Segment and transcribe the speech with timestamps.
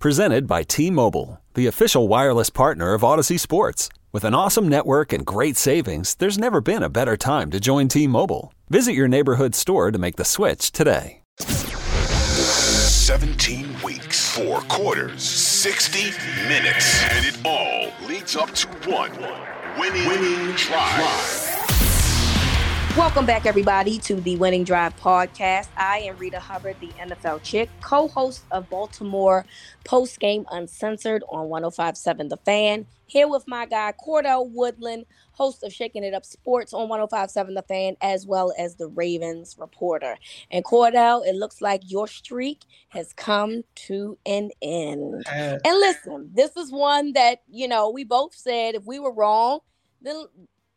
[0.00, 3.90] Presented by T Mobile, the official wireless partner of Audacy Sports.
[4.12, 7.88] With an awesome network and great savings, there's never been a better time to join
[7.88, 8.54] T Mobile.
[8.70, 11.20] Visit your neighborhood store to make the switch today.
[11.40, 16.12] 17 weeks, four quarters, 60
[16.48, 19.12] minutes, and it all leads up to one
[19.78, 21.59] winning, winning drive.
[22.96, 25.68] Welcome back, everybody, to the Winning Drive podcast.
[25.76, 29.46] I am Reeta Hubbard, the NFL chick, co host of Baltimore
[29.84, 32.86] Post Game Uncensored on 1057 The Fan.
[33.06, 37.62] Here with my guy, Cordell Woodland, host of Shaking It Up Sports on 1057 The
[37.62, 40.18] Fan, as well as the Ravens reporter.
[40.50, 45.24] And Cordell, it looks like your streak has come to an end.
[45.28, 49.12] Uh, and listen, this is one that, you know, we both said if we were
[49.12, 49.60] wrong,
[50.02, 50.24] then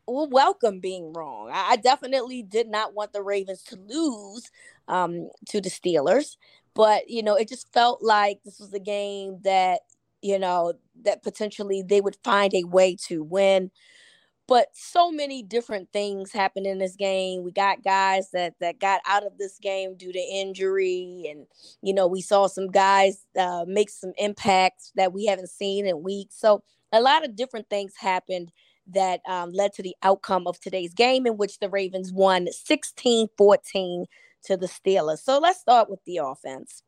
[0.08, 1.50] will welcome being wrong.
[1.52, 4.52] I, definitely did not want the Ravens to lose
[4.88, 6.38] um, to the Steelers,
[6.74, 9.82] but you know, it just felt like this was a game that
[10.22, 13.72] you know that potentially they would find a way to win.
[14.46, 17.44] But so many different things happened in this game.
[17.44, 21.46] We got guys that that got out of this game due to injury, and
[21.82, 26.04] you know we saw some guys uh, make some impacts that we haven't seen in
[26.04, 26.36] weeks.
[26.40, 28.52] So a lot of different things happened
[28.88, 33.28] that um, led to the outcome of today's game, in which the Ravens won 16
[33.38, 34.06] 14
[34.46, 35.20] to the Steelers.
[35.20, 36.84] So let's start with the offense.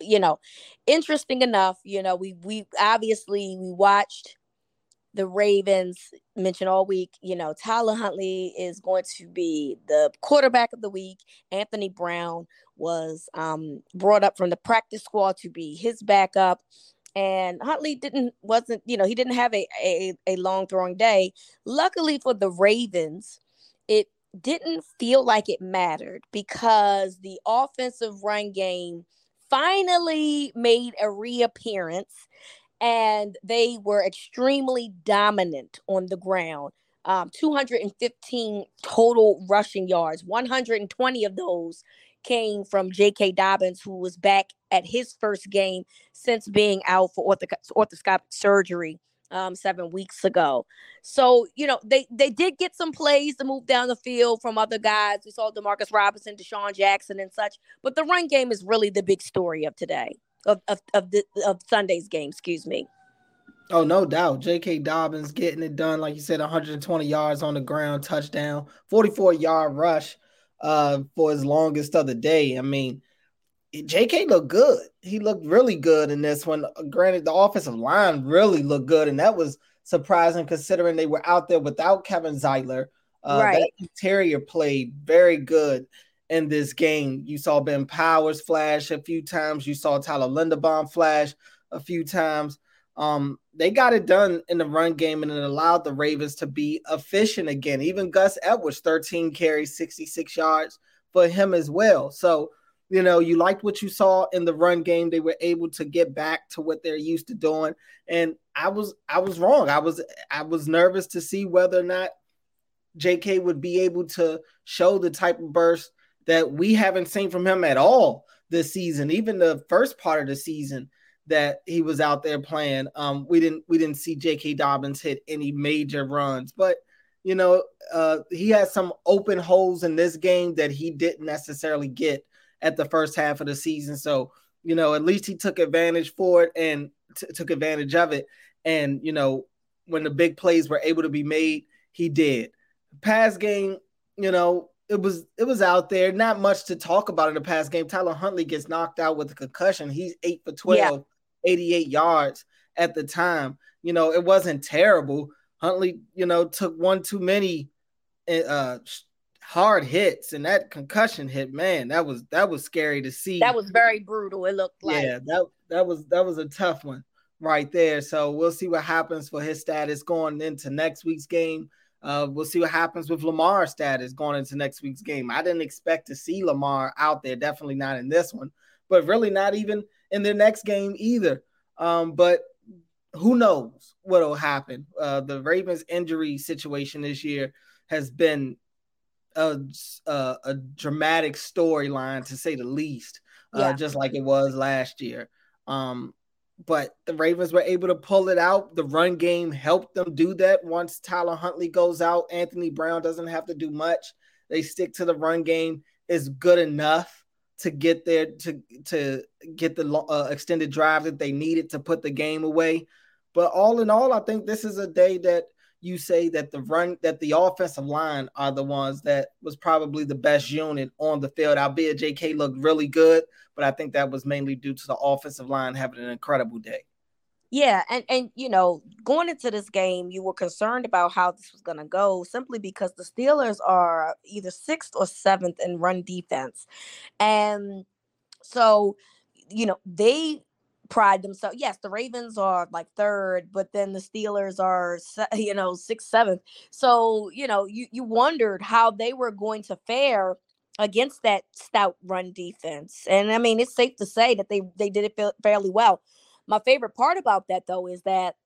[0.00, 0.38] You know,
[0.86, 4.36] interesting enough, you know, we we obviously we watched
[5.14, 5.98] the Ravens
[6.36, 10.90] mentioned all week, you know, Tyler Huntley is going to be the quarterback of the
[10.90, 11.18] week.
[11.50, 12.46] Anthony Brown
[12.76, 16.60] was um, brought up from the practice squad to be his backup
[17.16, 21.32] and Huntley didn't wasn't you know he didn't have a, a, a long throwing day.
[21.64, 23.40] Luckily for the Ravens,
[23.88, 24.08] it
[24.40, 29.04] didn't feel like it mattered because the offensive run game
[29.50, 32.14] finally made a reappearance
[32.80, 36.72] and they were extremely dominant on the ground.
[37.04, 41.82] Um, 215 total rushing yards, 120 of those
[42.22, 43.32] came from J.K.
[43.32, 47.24] Dobbins, who was back at his first game since being out for
[47.76, 48.98] orthoscopic surgery
[49.30, 50.66] um, seven weeks ago.
[51.02, 54.58] So, you know, they, they did get some plays to move down the field from
[54.58, 55.18] other guys.
[55.24, 57.56] We saw Demarcus Robinson, DeSean Jackson, and such.
[57.82, 60.16] But the run game is really the big story of today,
[60.46, 62.86] of, of, of, the, of Sunday's game, excuse me.
[63.70, 64.40] Oh, no doubt.
[64.40, 64.78] J.K.
[64.78, 69.74] Dobbins getting it done, like you said, 120 yards on the ground, touchdown, 44 yard
[69.74, 70.16] rush
[70.62, 72.56] uh, for his longest of the day.
[72.56, 73.02] I mean,
[73.82, 74.80] JK looked good.
[75.00, 76.64] He looked really good in this one.
[76.90, 81.48] Granted, the offensive line really looked good, and that was surprising considering they were out
[81.48, 82.86] there without Kevin Zeitler.
[83.22, 83.54] Uh, right.
[83.54, 85.86] That interior played very good
[86.28, 87.22] in this game.
[87.24, 89.66] You saw Ben Powers flash a few times.
[89.66, 91.34] You saw Tyler Linderbaum flash.
[91.70, 92.58] a few times.
[92.96, 96.46] Um, they got it done in the run game and it allowed the Ravens to
[96.46, 97.80] be efficient again.
[97.80, 100.78] Even Gus Edwards, 13 carries, 66 yards
[101.12, 102.10] for him as well.
[102.10, 102.50] So,
[102.90, 105.10] you know, you liked what you saw in the run game.
[105.10, 107.74] They were able to get back to what they're used to doing.
[108.08, 109.68] And I was I was wrong.
[109.68, 112.10] I was I was nervous to see whether or not
[112.96, 115.90] JK would be able to show the type of burst
[116.26, 119.10] that we haven't seen from him at all this season.
[119.10, 120.88] Even the first part of the season
[121.26, 124.54] that he was out there playing, um, we didn't we didn't see J.K.
[124.54, 126.78] Dobbins hit any major runs, but
[127.22, 127.62] you know
[127.92, 132.24] uh, he had some open holes in this game that he didn't necessarily get
[132.62, 133.96] at the first half of the season.
[133.96, 134.32] So
[134.64, 138.26] you know at least he took advantage for it and t- took advantage of it.
[138.64, 139.46] And you know
[139.86, 142.50] when the big plays were able to be made, he did.
[143.00, 143.78] Pass game,
[144.16, 146.12] you know, it was it was out there.
[146.12, 147.88] Not much to talk about in the past game.
[147.88, 149.90] Tyler Huntley gets knocked out with a concussion.
[149.90, 151.04] He's eight for 12,
[151.44, 151.50] yeah.
[151.50, 152.44] 88 yards
[152.76, 153.58] at the time.
[153.82, 155.28] You know, it wasn't terrible.
[155.58, 157.70] Huntley, you know, took one too many
[158.28, 158.78] uh
[159.48, 163.38] hard hits and that concussion hit, man, that was that was scary to see.
[163.38, 164.44] That was very brutal.
[164.44, 167.02] It looked like Yeah, that that was that was a tough one
[167.40, 168.02] right there.
[168.02, 171.70] So we'll see what happens for his status going into next week's game.
[172.02, 175.30] Uh, we'll see what happens with Lamar's status going into next week's game.
[175.30, 178.50] I didn't expect to see Lamar out there, definitely not in this one,
[178.90, 181.42] but really not even in the next game either.
[181.78, 182.42] Um, but
[183.14, 184.86] who knows what'll happen?
[185.00, 187.54] Uh, the Ravens' injury situation this year
[187.86, 188.58] has been
[189.38, 189.60] a,
[190.06, 193.20] a, a dramatic storyline to say the least,
[193.52, 195.28] uh, just like it was last year.
[195.66, 196.12] Um,
[196.66, 198.74] but the Ravens were able to pull it out.
[198.74, 200.64] The run game helped them do that.
[200.64, 204.12] Once Tyler Huntley goes out, Anthony Brown doesn't have to do much.
[204.50, 207.24] They stick to the run game is good enough
[207.58, 209.22] to get there to to
[209.54, 212.86] get the uh, extended drive that they needed to put the game away.
[213.34, 215.44] But all in all, I think this is a day that
[215.80, 220.04] you say that the run that the offensive line are the ones that was probably
[220.04, 221.58] the best unit on the field.
[221.58, 225.48] Albeit JK looked really good, but I think that was mainly due to the offensive
[225.48, 226.84] line having an incredible day.
[227.50, 231.50] Yeah, and and you know, going into this game, you were concerned about how this
[231.52, 236.02] was going to go simply because the Steelers are either sixth or seventh in run
[236.02, 236.66] defense,
[237.18, 237.86] and
[238.42, 238.96] so
[239.48, 240.42] you know they
[240.88, 241.56] pride themselves.
[241.58, 244.98] Yes, the Ravens are like third, but then the Steelers are
[245.34, 246.42] you know sixth, seventh.
[246.70, 250.36] So you know you you wondered how they were going to fare
[250.78, 253.04] against that stout run defense.
[253.08, 256.00] And I mean, it's safe to say that they they did it fairly well.
[256.46, 258.36] My favorite part about that though is that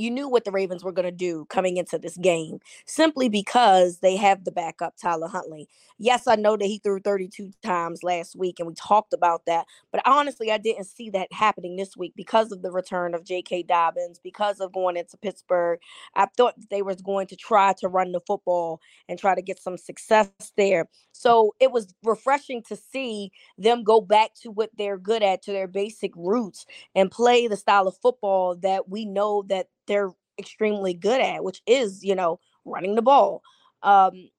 [0.00, 3.98] you knew what the Ravens were going to do coming into this game simply because
[3.98, 5.68] they have the backup Tyler Huntley.
[5.98, 9.66] Yes, I know that he threw 32 times last week and we talked about that,
[9.92, 13.64] but honestly, I didn't see that happening this week because of the return of J.K.
[13.64, 15.78] Dobbins, because of going into Pittsburgh.
[16.14, 19.60] I thought they was going to try to run the football and try to get
[19.60, 20.88] some success there.
[21.12, 25.52] So it was refreshing to see them go back to what they're good at, to
[25.52, 30.94] their basic roots, and play the style of football that we know that they're extremely
[30.94, 33.42] good at, which is, you know, running the ball.
[33.82, 34.30] Um,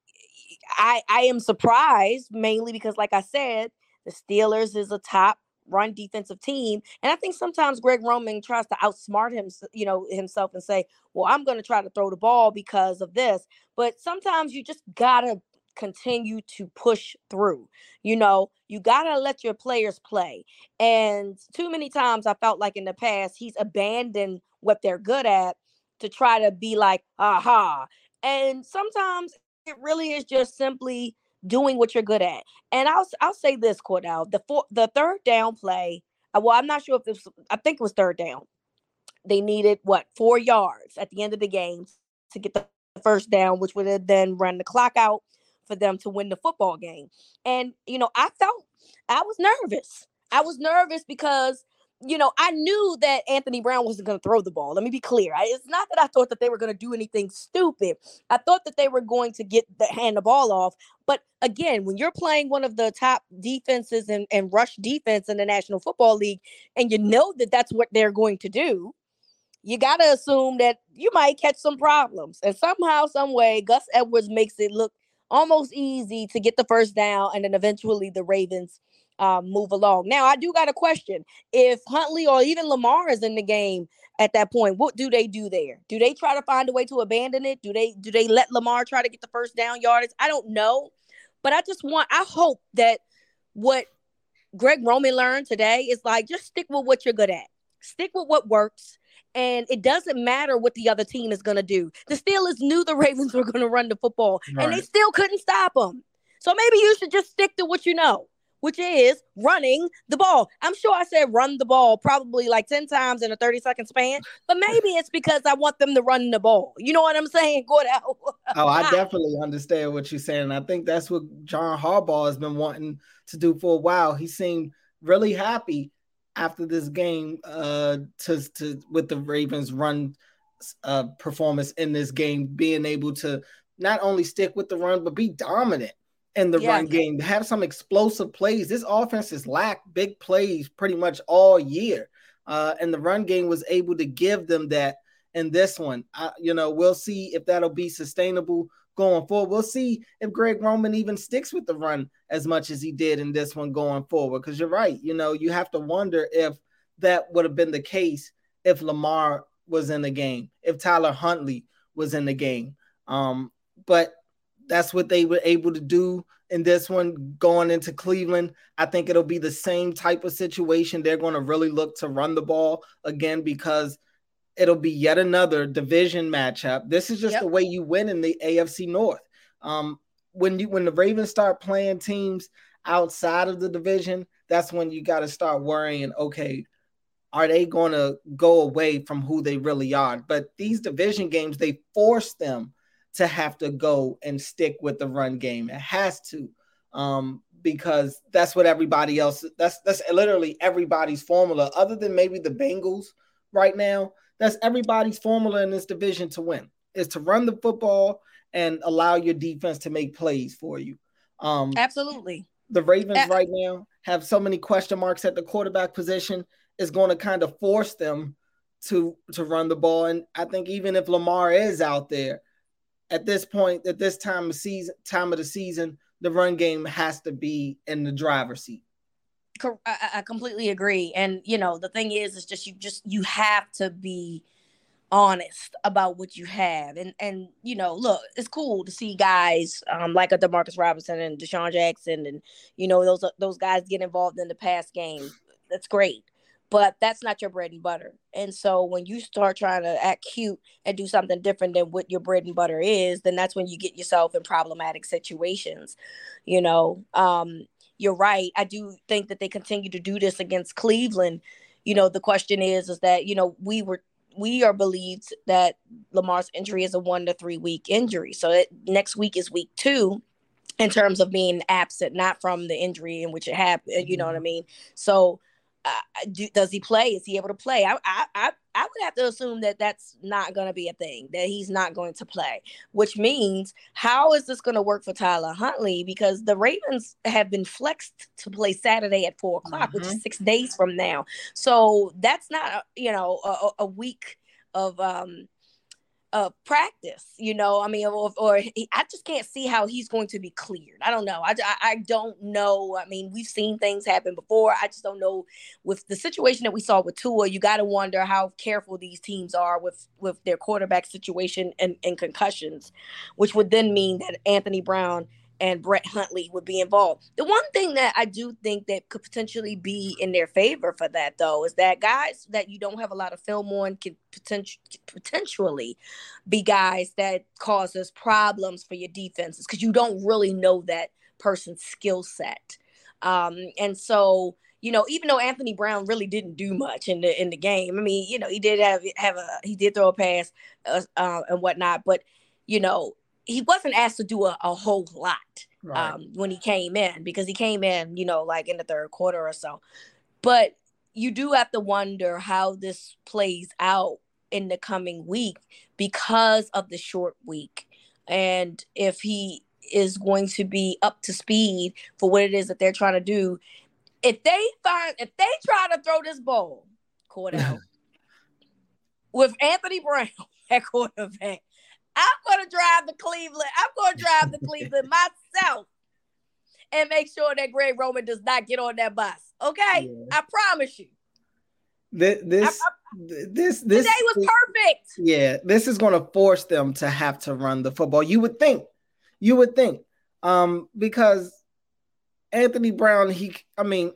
[0.78, 3.72] I I am surprised mainly because, like I said,
[4.06, 5.38] the Steelers is a top
[5.70, 10.08] run defensive team, and I think sometimes Greg Roman tries to outsmart him, you know,
[10.10, 13.46] himself and say, "Well, I'm going to try to throw the ball because of this,"
[13.78, 15.42] but sometimes you just gotta
[15.76, 17.68] continue to push through.
[18.04, 20.46] You know, you got to let your players play.
[20.80, 25.26] And too many times I felt like in the past he's abandoned what they're good
[25.26, 25.58] at
[26.00, 27.88] to try to be like, aha.
[28.24, 29.34] And sometimes
[29.66, 32.44] it really is just simply doing what you're good at.
[32.72, 36.04] And I'll I'll say this, Cordell, the four, the third down play.
[36.34, 37.28] Uh, well, I'm not sure if this.
[37.50, 38.42] I think it was third down.
[39.28, 41.86] They needed what four yards at the end of the game
[42.34, 42.66] to get the
[43.04, 45.24] first down, which would have then run the clock out
[45.72, 47.10] for them to win the football game.
[47.46, 48.66] And you know, I felt
[49.08, 50.06] I was nervous.
[50.32, 51.64] I was nervous because
[52.04, 54.74] you know, I knew that Anthony Brown wasn't going to throw the ball.
[54.74, 55.34] Let me be clear.
[55.36, 57.98] I, it's not that I thought that they were going to do anything stupid.
[58.32, 60.74] I thought that they were going to get the hand the ball off.
[61.06, 65.38] But again, when you're playing one of the top defenses and, and rush defense in
[65.38, 66.40] the National Football League,
[66.76, 68.96] and you know that that's what they're going to do,
[69.64, 72.40] you got to assume that you might catch some problems.
[72.42, 74.92] And somehow, some way, Gus Edwards makes it look
[75.32, 78.80] almost easy to get the first down, and then eventually the Ravens
[79.18, 80.08] um, move along.
[80.08, 81.24] Now, I do got a question.
[81.54, 83.88] If Huntley or even Lamar is in the game
[84.20, 85.80] at that point, what do they do there?
[85.88, 87.62] Do they try to find a way to abandon it?
[87.62, 90.12] Do they do they let Lamar try to get the first down yardage?
[90.20, 90.90] I don't know,
[91.44, 93.00] but I just want I hope that
[93.54, 93.86] what
[94.58, 97.46] Greg Roman learned today is like just stick with what you're good at.
[97.80, 98.98] Stick with what works.
[99.34, 101.92] And it doesn't matter what the other team is going to do.
[102.08, 104.66] The Steelers knew the Ravens were going to run the football, right.
[104.66, 106.04] and they still couldn't stop them.
[106.40, 108.28] So maybe you should just stick to what you know
[108.62, 110.50] which is running the ball.
[110.62, 113.88] I'm sure I said run the ball probably like 10 times in a 30 second
[113.88, 116.74] span, but maybe it's because I want them to run the ball.
[116.78, 117.66] You know what I'm saying?
[117.68, 118.18] Go out.
[118.56, 120.52] oh, I definitely understand what you're saying.
[120.52, 124.14] I think that's what John Harbaugh has been wanting to do for a while.
[124.14, 124.72] He seemed
[125.02, 125.92] really happy
[126.36, 130.16] after this game uh to, to with the Ravens run
[130.84, 133.42] uh performance in this game, being able to
[133.78, 135.94] not only stick with the run but be dominant
[136.36, 136.70] in the yeah.
[136.70, 138.68] run game, have some explosive plays.
[138.68, 142.10] This offense has lacked big plays pretty much all year.
[142.48, 144.98] Uh, and the run game was able to give them that
[145.34, 146.04] in this one.
[146.14, 149.50] Uh, you know, we'll see if that'll be sustainable going forward.
[149.50, 153.20] We'll see if Greg Roman even sticks with the run as much as he did
[153.20, 154.42] in this one going forward.
[154.42, 156.56] Because you're right, you know, you have to wonder if
[157.00, 158.32] that would have been the case
[158.64, 162.76] if Lamar was in the game, if Tyler Huntley was in the game.
[163.08, 163.52] Um,
[163.86, 164.14] but
[164.68, 168.54] that's what they were able to do in this one going into Cleveland.
[168.78, 171.02] I think it'll be the same type of situation.
[171.02, 173.98] They're going to really look to run the ball again because
[174.58, 176.90] it'll be yet another division matchup.
[176.90, 177.42] This is just yep.
[177.42, 179.22] the way you win in the AFC North.
[179.62, 180.00] Um,
[180.34, 182.50] when you when the Ravens start playing teams
[182.86, 186.12] outside of the division, that's when you got to start worrying.
[186.18, 186.66] Okay,
[187.34, 190.18] are they going to go away from who they really are?
[190.18, 192.74] But these division games, they force them
[193.16, 195.70] to have to go and stick with the run game.
[195.70, 196.50] It has to,
[196.94, 199.46] um, because that's what everybody else.
[199.58, 203.06] That's that's literally everybody's formula, other than maybe the Bengals
[203.54, 204.14] right now.
[204.42, 209.14] That's everybody's formula in this division to win is to run the football and allow
[209.14, 210.98] your defense to make plays for you.
[211.40, 212.48] Um, Absolutely.
[212.72, 216.44] The Ravens right now have so many question marks at the quarterback position.
[216.80, 218.36] Is going to kind of force them
[218.86, 222.42] to to run the ball, and I think even if Lamar is out there,
[223.12, 226.86] at this point, at this time of season, time of the season, the run game
[226.86, 228.82] has to be in the driver's seat.
[229.86, 231.12] I, completely agree.
[231.16, 234.44] And you know, the thing is, it's just you just you have to be
[235.12, 236.98] honest about what you have.
[236.98, 241.20] And and you know, look, it's cool to see guys um, like a Demarcus Robinson
[241.20, 242.42] and DeSean Jackson and
[242.78, 245.30] you know those those guys get involved in the pass game.
[245.70, 246.24] That's great
[246.72, 248.14] but that's not your bread and butter.
[248.34, 252.10] And so when you start trying to act cute and do something different than what
[252.10, 255.98] your bread and butter is, then that's when you get yourself in problematic situations.
[256.46, 257.68] You know, um,
[258.02, 258.52] you're right.
[258.58, 261.42] I do think that they continue to do this against Cleveland.
[261.86, 264.02] You know, the question is, is that, you know, we were
[264.36, 265.76] we are believed that
[266.14, 268.34] Lamar's injury is a one to three week injury.
[268.34, 270.22] So it, next week is week two
[270.80, 274.10] in terms of being absent, not from the injury in which it happened.
[274.10, 274.44] You know what I mm-hmm.
[274.44, 274.64] mean?
[274.96, 275.40] So
[275.86, 277.08] uh, do, does he play?
[277.10, 277.84] Is he able to play?
[277.86, 280.94] I, I, I, I would have to assume that that's not going to be a
[280.94, 282.62] thing, that he's not going to play,
[282.92, 286.04] which means how is this going to work for Tyler Huntley?
[286.04, 289.98] Because the Ravens have been flexed to play Saturday at four o'clock, mm-hmm.
[289.98, 290.20] which is mm-hmm.
[290.20, 291.26] six days from now.
[291.56, 294.38] So that's not, you know, a, a week
[294.74, 295.48] of um,
[296.34, 297.82] uh, practice, you know.
[297.82, 301.00] I mean, or, or he, I just can't see how he's going to be cleared.
[301.02, 301.42] I don't know.
[301.44, 302.98] I, I, I don't know.
[302.98, 304.74] I mean, we've seen things happen before.
[304.82, 305.46] I just don't know.
[305.84, 309.20] With the situation that we saw with Tua, you got to wonder how careful these
[309.20, 312.92] teams are with with their quarterback situation and, and concussions,
[313.36, 315.28] which would then mean that Anthony Brown
[315.62, 317.30] and Brett Hundley would be involved.
[317.38, 321.08] The one thing that I do think that could potentially be in their favor for
[321.10, 324.18] that though is that guys that you don't have a lot of film on can
[324.32, 325.98] potentially potentially
[326.50, 331.84] be guys that causes problems for your defenses because you don't really know that person's
[331.84, 332.78] skill set.
[333.22, 337.40] Um, and so you know, even though Anthony Brown really didn't do much in the
[337.40, 340.08] in the game, I mean, you know, he did have have a he did throw
[340.08, 340.52] a pass
[340.88, 342.24] uh, uh, and whatnot, but
[342.66, 343.14] you know,
[343.46, 345.38] he wasn't asked to do a, a whole lot
[345.84, 346.14] right.
[346.14, 349.12] um, when he came in because he came in, you know, like in the third
[349.12, 349.82] quarter or so.
[350.42, 350.78] But
[351.14, 354.18] you do have to wonder how this plays out
[354.50, 355.58] in the coming week
[355.98, 357.88] because of the short week
[358.28, 362.80] and if he is going to be up to speed for what it is that
[362.80, 363.60] they're trying to do.
[364.24, 366.86] If they find if they try to throw this ball,
[367.30, 367.80] Cordell,
[369.34, 370.30] with Anthony Brown
[370.70, 371.62] at quarterback,
[372.22, 373.70] I'm gonna drive to Cleveland.
[373.78, 375.88] I'm gonna drive to Cleveland myself
[376.92, 379.40] and make sure that Greg Roman does not get on that bus.
[379.62, 380.26] Okay, yeah.
[380.32, 381.08] I promise you.
[382.12, 382.92] This this I, I,
[383.50, 385.14] this this today was perfect.
[385.18, 388.22] Yeah, this is going to force them to have to run the football.
[388.22, 388.84] You would think,
[389.40, 390.02] you would think,
[390.44, 391.54] um, because
[392.52, 394.12] Anthony Brown, he, I mean,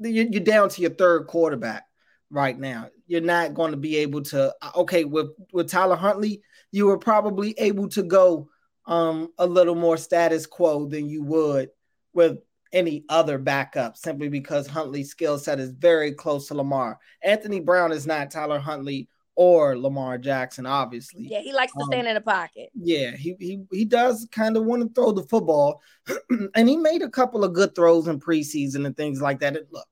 [0.00, 1.84] you're down to your third quarterback
[2.30, 2.88] right now.
[3.06, 4.52] You're not going to be able to.
[4.74, 6.42] Okay, with with Tyler Huntley,
[6.72, 8.48] you were probably able to go
[8.86, 11.70] um, a little more status quo than you would
[12.12, 12.38] with
[12.72, 16.98] any other backup, simply because Huntley's skill set is very close to Lamar.
[17.22, 21.26] Anthony Brown is not Tyler Huntley or Lamar Jackson, obviously.
[21.28, 22.70] Yeah, he likes to stand um, in the pocket.
[22.74, 25.80] Yeah, he he he does kind of want to throw the football,
[26.54, 29.56] and he made a couple of good throws in preseason and things like that.
[29.70, 29.86] look,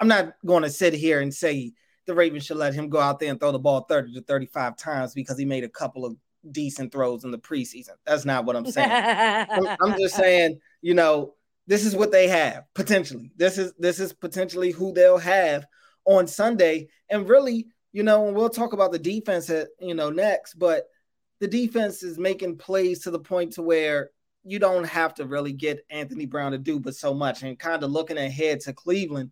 [0.00, 1.72] I'm not going to sit here and say
[2.06, 4.76] the Ravens should let him go out there and throw the ball 30 to 35
[4.76, 6.16] times because he made a couple of
[6.50, 7.94] decent throws in the preseason.
[8.04, 8.90] That's not what I'm saying.
[8.90, 11.34] I'm, I'm just saying, you know,
[11.66, 13.30] this is what they have potentially.
[13.36, 15.64] This is this is potentially who they'll have
[16.04, 16.88] on Sunday.
[17.08, 20.86] And really, you know, and we'll talk about the defense at you know next, but
[21.40, 24.10] the defense is making plays to the point to where
[24.44, 27.42] you don't have to really get Anthony Brown to do but so much.
[27.42, 29.30] And kind of looking ahead to Cleveland,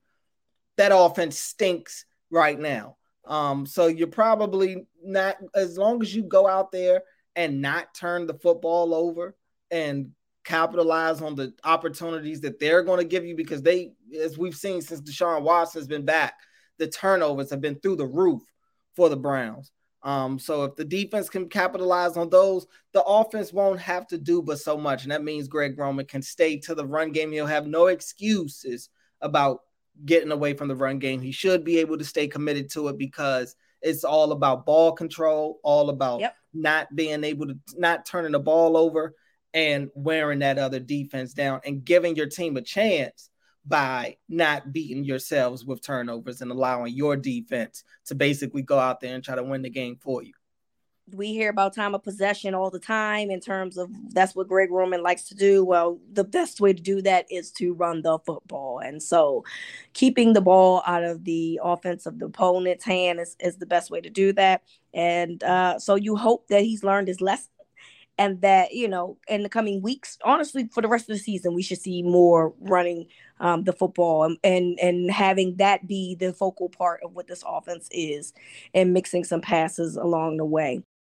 [0.77, 2.97] that offense stinks right now.
[3.27, 7.03] Um, so you're probably not as long as you go out there
[7.37, 9.37] and not turn the football over
[9.71, 10.11] and
[10.45, 14.81] capitalize on the opportunities that they're going to give you because they, as we've seen
[14.81, 16.35] since Deshaun Watson has been back,
[16.79, 18.43] the turnovers have been through the roof
[18.97, 19.71] for the Browns.
[20.03, 24.43] Um, so if the defense can capitalize on those, the offense won't have to do
[24.43, 25.03] but so much.
[25.03, 27.33] And that means Greg Roman can stay to the run game.
[27.33, 28.89] He'll have no excuses
[29.21, 29.61] about
[30.05, 31.21] getting away from the run game.
[31.21, 35.59] He should be able to stay committed to it because it's all about ball control,
[35.63, 36.35] all about yep.
[36.53, 39.15] not being able to not turning the ball over
[39.53, 43.31] and wearing that other defense down and giving your team a chance
[43.67, 49.15] by not beating yourselves with turnovers and allowing your defense to basically go out there
[49.15, 50.33] and try to win the game for you
[51.15, 54.71] we hear about time of possession all the time in terms of that's what Greg
[54.71, 55.65] Roman likes to do.
[55.65, 58.79] Well, the best way to do that is to run the football.
[58.79, 59.45] And so
[59.93, 63.91] keeping the ball out of the offense of the opponent's hand is, is the best
[63.91, 64.63] way to do that.
[64.93, 67.51] And uh, so you hope that he's learned his lesson
[68.21, 71.55] and that, you know, in the coming weeks, honestly, for the rest of the season,
[71.55, 73.07] we should see more running
[73.41, 77.43] um, the football and, and and having that be the focal part of what this
[77.47, 78.35] offense is
[78.75, 80.83] and mixing some passes along the way.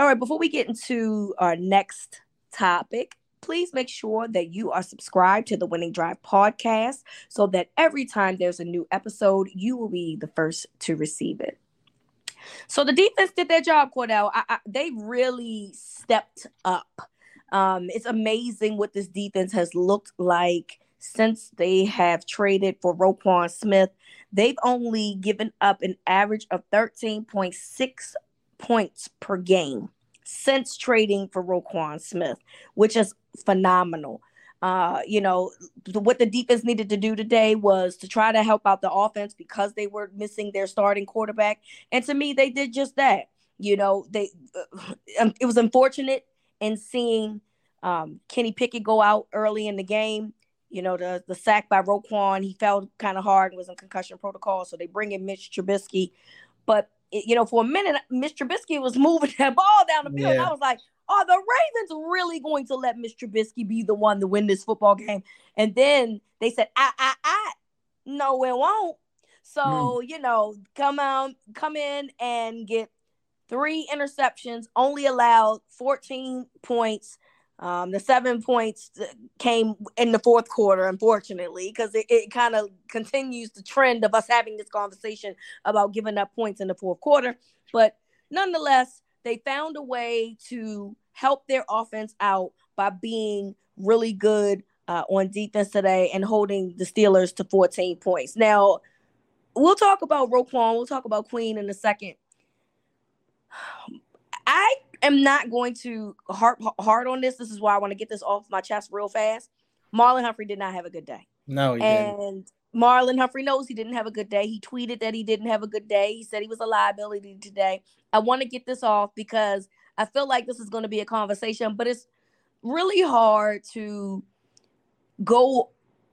[0.00, 4.82] All right, before we get into our next topic, please make sure that you are
[4.82, 9.76] subscribed to the Winning Drive podcast so that every time there's a new episode, you
[9.76, 11.58] will be the first to receive it.
[12.66, 14.30] So the defense did their job, Cordell.
[14.32, 17.02] I, I, they really stepped up.
[17.52, 23.50] Um, it's amazing what this defense has looked like since they have traded for Roquan
[23.50, 23.90] Smith.
[24.32, 28.14] They've only given up an average of 13.6
[28.60, 29.88] points per game
[30.24, 32.38] since trading for Roquan Smith,
[32.74, 34.20] which is phenomenal.
[34.62, 35.50] Uh, you know,
[35.94, 39.32] what the defense needed to do today was to try to help out the offense
[39.32, 41.60] because they were missing their starting quarterback.
[41.90, 43.30] And to me, they did just that.
[43.58, 46.26] You know, they uh, it was unfortunate
[46.60, 47.40] in seeing
[47.82, 50.34] um, Kenny Pickett go out early in the game.
[50.68, 53.76] You know, the the sack by Roquan, he fell kind of hard and was in
[53.76, 54.64] concussion protocol.
[54.64, 56.12] So they bring in Mitch Trubisky.
[56.66, 58.46] But you know, for a minute, Mr.
[58.46, 60.34] Trubisky was moving that ball down the field.
[60.34, 60.46] Yeah.
[60.46, 63.28] I was like, are the Ravens really going to let Mr.
[63.28, 65.22] Trubisky be the one to win this football game?
[65.56, 67.52] And then they said, I, I, I,
[68.06, 68.96] no, it won't.
[69.42, 70.08] So, mm.
[70.08, 72.90] you know, come out, come in and get
[73.48, 77.18] three interceptions, only allowed 14 points.
[77.60, 78.90] Um, the seven points
[79.38, 84.14] came in the fourth quarter, unfortunately, because it, it kind of continues the trend of
[84.14, 85.34] us having this conversation
[85.66, 87.36] about giving up points in the fourth quarter.
[87.70, 87.96] But
[88.30, 95.04] nonetheless, they found a way to help their offense out by being really good uh,
[95.10, 98.36] on defense today and holding the Steelers to 14 points.
[98.36, 98.78] Now,
[99.54, 102.14] we'll talk about Roquan, we'll talk about Queen in a second.
[104.46, 107.36] I am not going to harp hard on this.
[107.36, 109.50] This is why I want to get this off my chest real fast.
[109.94, 111.26] Marlon Humphrey did not have a good day.
[111.46, 112.52] No, he and didn't.
[112.74, 114.46] Marlon Humphrey knows he didn't have a good day.
[114.46, 116.14] He tweeted that he didn't have a good day.
[116.14, 117.82] He said he was a liability today.
[118.12, 121.00] I want to get this off because I feel like this is going to be
[121.00, 122.06] a conversation, but it's
[122.62, 124.22] really hard to
[125.24, 125.70] go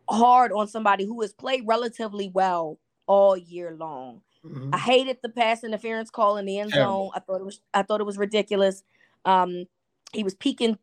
[0.09, 4.21] hard on somebody who has played relatively well all year long.
[4.47, 4.69] Mhm.
[4.73, 7.11] I hated the pass interference call in the end zone.
[7.15, 8.83] I thought it was I thought it was ridiculous.
[9.25, 9.65] Um,
[10.13, 10.77] he was peeking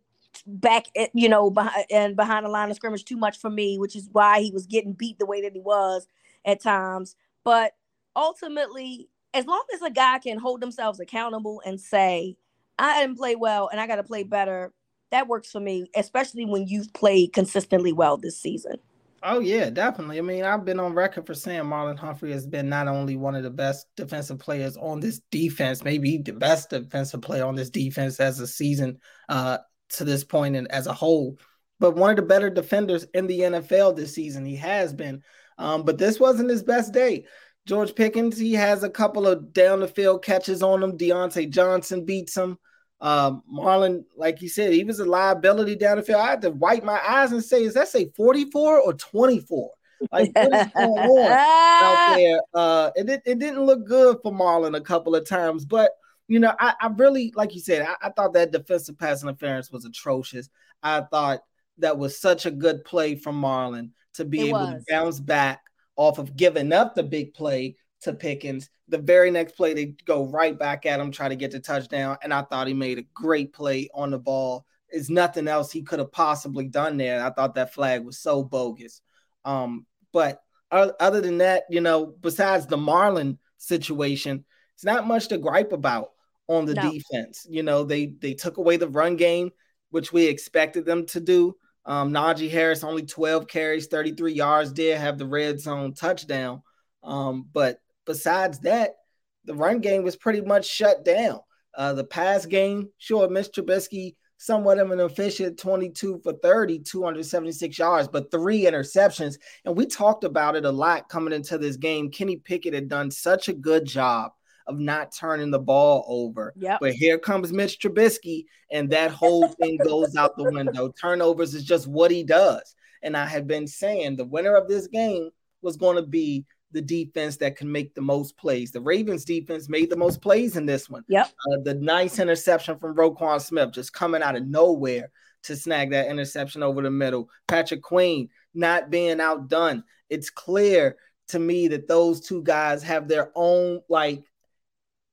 [0.46, 3.78] back at you know behind and behind the line of scrimmage too much for me,
[3.78, 6.06] which is why he was getting beat the way that he was
[6.44, 7.16] at times.
[7.44, 7.72] But
[8.16, 12.36] ultimately, as long as a guy can hold themselves accountable and say,
[12.78, 14.72] "I didn't play well and I got to play better,"
[15.10, 18.76] that works for me, especially when you've played consistently well this season.
[19.26, 20.18] Oh yeah, definitely.
[20.18, 23.34] I mean, I've been on record for saying Marlon Humphrey has been not only one
[23.34, 27.70] of the best defensive players on this defense, maybe the best defensive player on this
[27.70, 28.98] defense as a season
[29.30, 29.56] uh,
[29.90, 31.38] to this point and as a whole,
[31.80, 34.44] but one of the better defenders in the NFL this season.
[34.44, 35.22] He has been,
[35.56, 37.24] um, but this wasn't his best day.
[37.66, 40.98] George Pickens, he has a couple of down the field catches on him.
[40.98, 42.58] Diontae Johnson beats him.
[43.04, 46.22] Um, Marlon, like you said, he was a liability down the field.
[46.22, 49.70] I had to wipe my eyes and say, is that say 44 or 24?
[50.10, 52.40] Like, what is going on out there?
[52.54, 55.90] Uh, it, it didn't look good for Marlon a couple of times, but
[56.28, 59.70] you know, I, I really, like you said, I, I thought that defensive pass interference
[59.70, 60.48] was atrocious.
[60.82, 61.40] I thought
[61.78, 64.84] that was such a good play from Marlon to be It able was.
[64.84, 65.60] to bounce back
[65.96, 68.70] off of giving up the big play to Pickens.
[68.88, 72.18] The very next play, they go right back at him, try to get the touchdown.
[72.22, 74.66] And I thought he made a great play on the ball.
[74.90, 77.24] There's nothing else he could have possibly done there.
[77.24, 79.00] I thought that flag was so bogus.
[79.44, 84.44] Um, but other than that, you know, besides the Marlon situation,
[84.74, 86.10] it's not much to gripe about
[86.48, 86.90] on the No.
[86.90, 87.46] defense.
[87.48, 89.50] You know, they they took away the run game,
[89.90, 91.56] which we expected them to do.
[91.86, 96.62] Um, Najee Harris only 12 carries, 33 yards, did have the red zone touchdown.
[97.02, 98.96] Um, but besides that,
[99.44, 101.40] the run game was pretty much shut down.
[101.76, 103.64] Uh, the pass game, sure, Mr.
[103.64, 109.38] Trubisky, somewhat of an efficient 22 for 30, 276 yards, but three interceptions.
[109.64, 112.10] And we talked about it a lot coming into this game.
[112.10, 114.32] Kenny Pickett had done such a good job
[114.66, 116.52] of not turning the ball over.
[116.56, 116.78] Yep.
[116.80, 120.92] But here comes Mitch Trubisky, and that whole thing goes out the window.
[121.00, 122.74] Turnovers is just what he does.
[123.02, 126.82] And I had been saying the winner of this game was going to be the
[126.82, 128.70] defense that can make the most plays.
[128.72, 131.04] The Ravens defense made the most plays in this one.
[131.08, 131.28] Yep.
[131.50, 135.10] Uh, the nice interception from Roquan Smith just coming out of nowhere
[135.44, 137.30] to snag that interception over the middle.
[137.46, 139.84] Patrick Queen not being outdone.
[140.10, 140.96] It's clear
[141.28, 144.24] to me that those two guys have their own like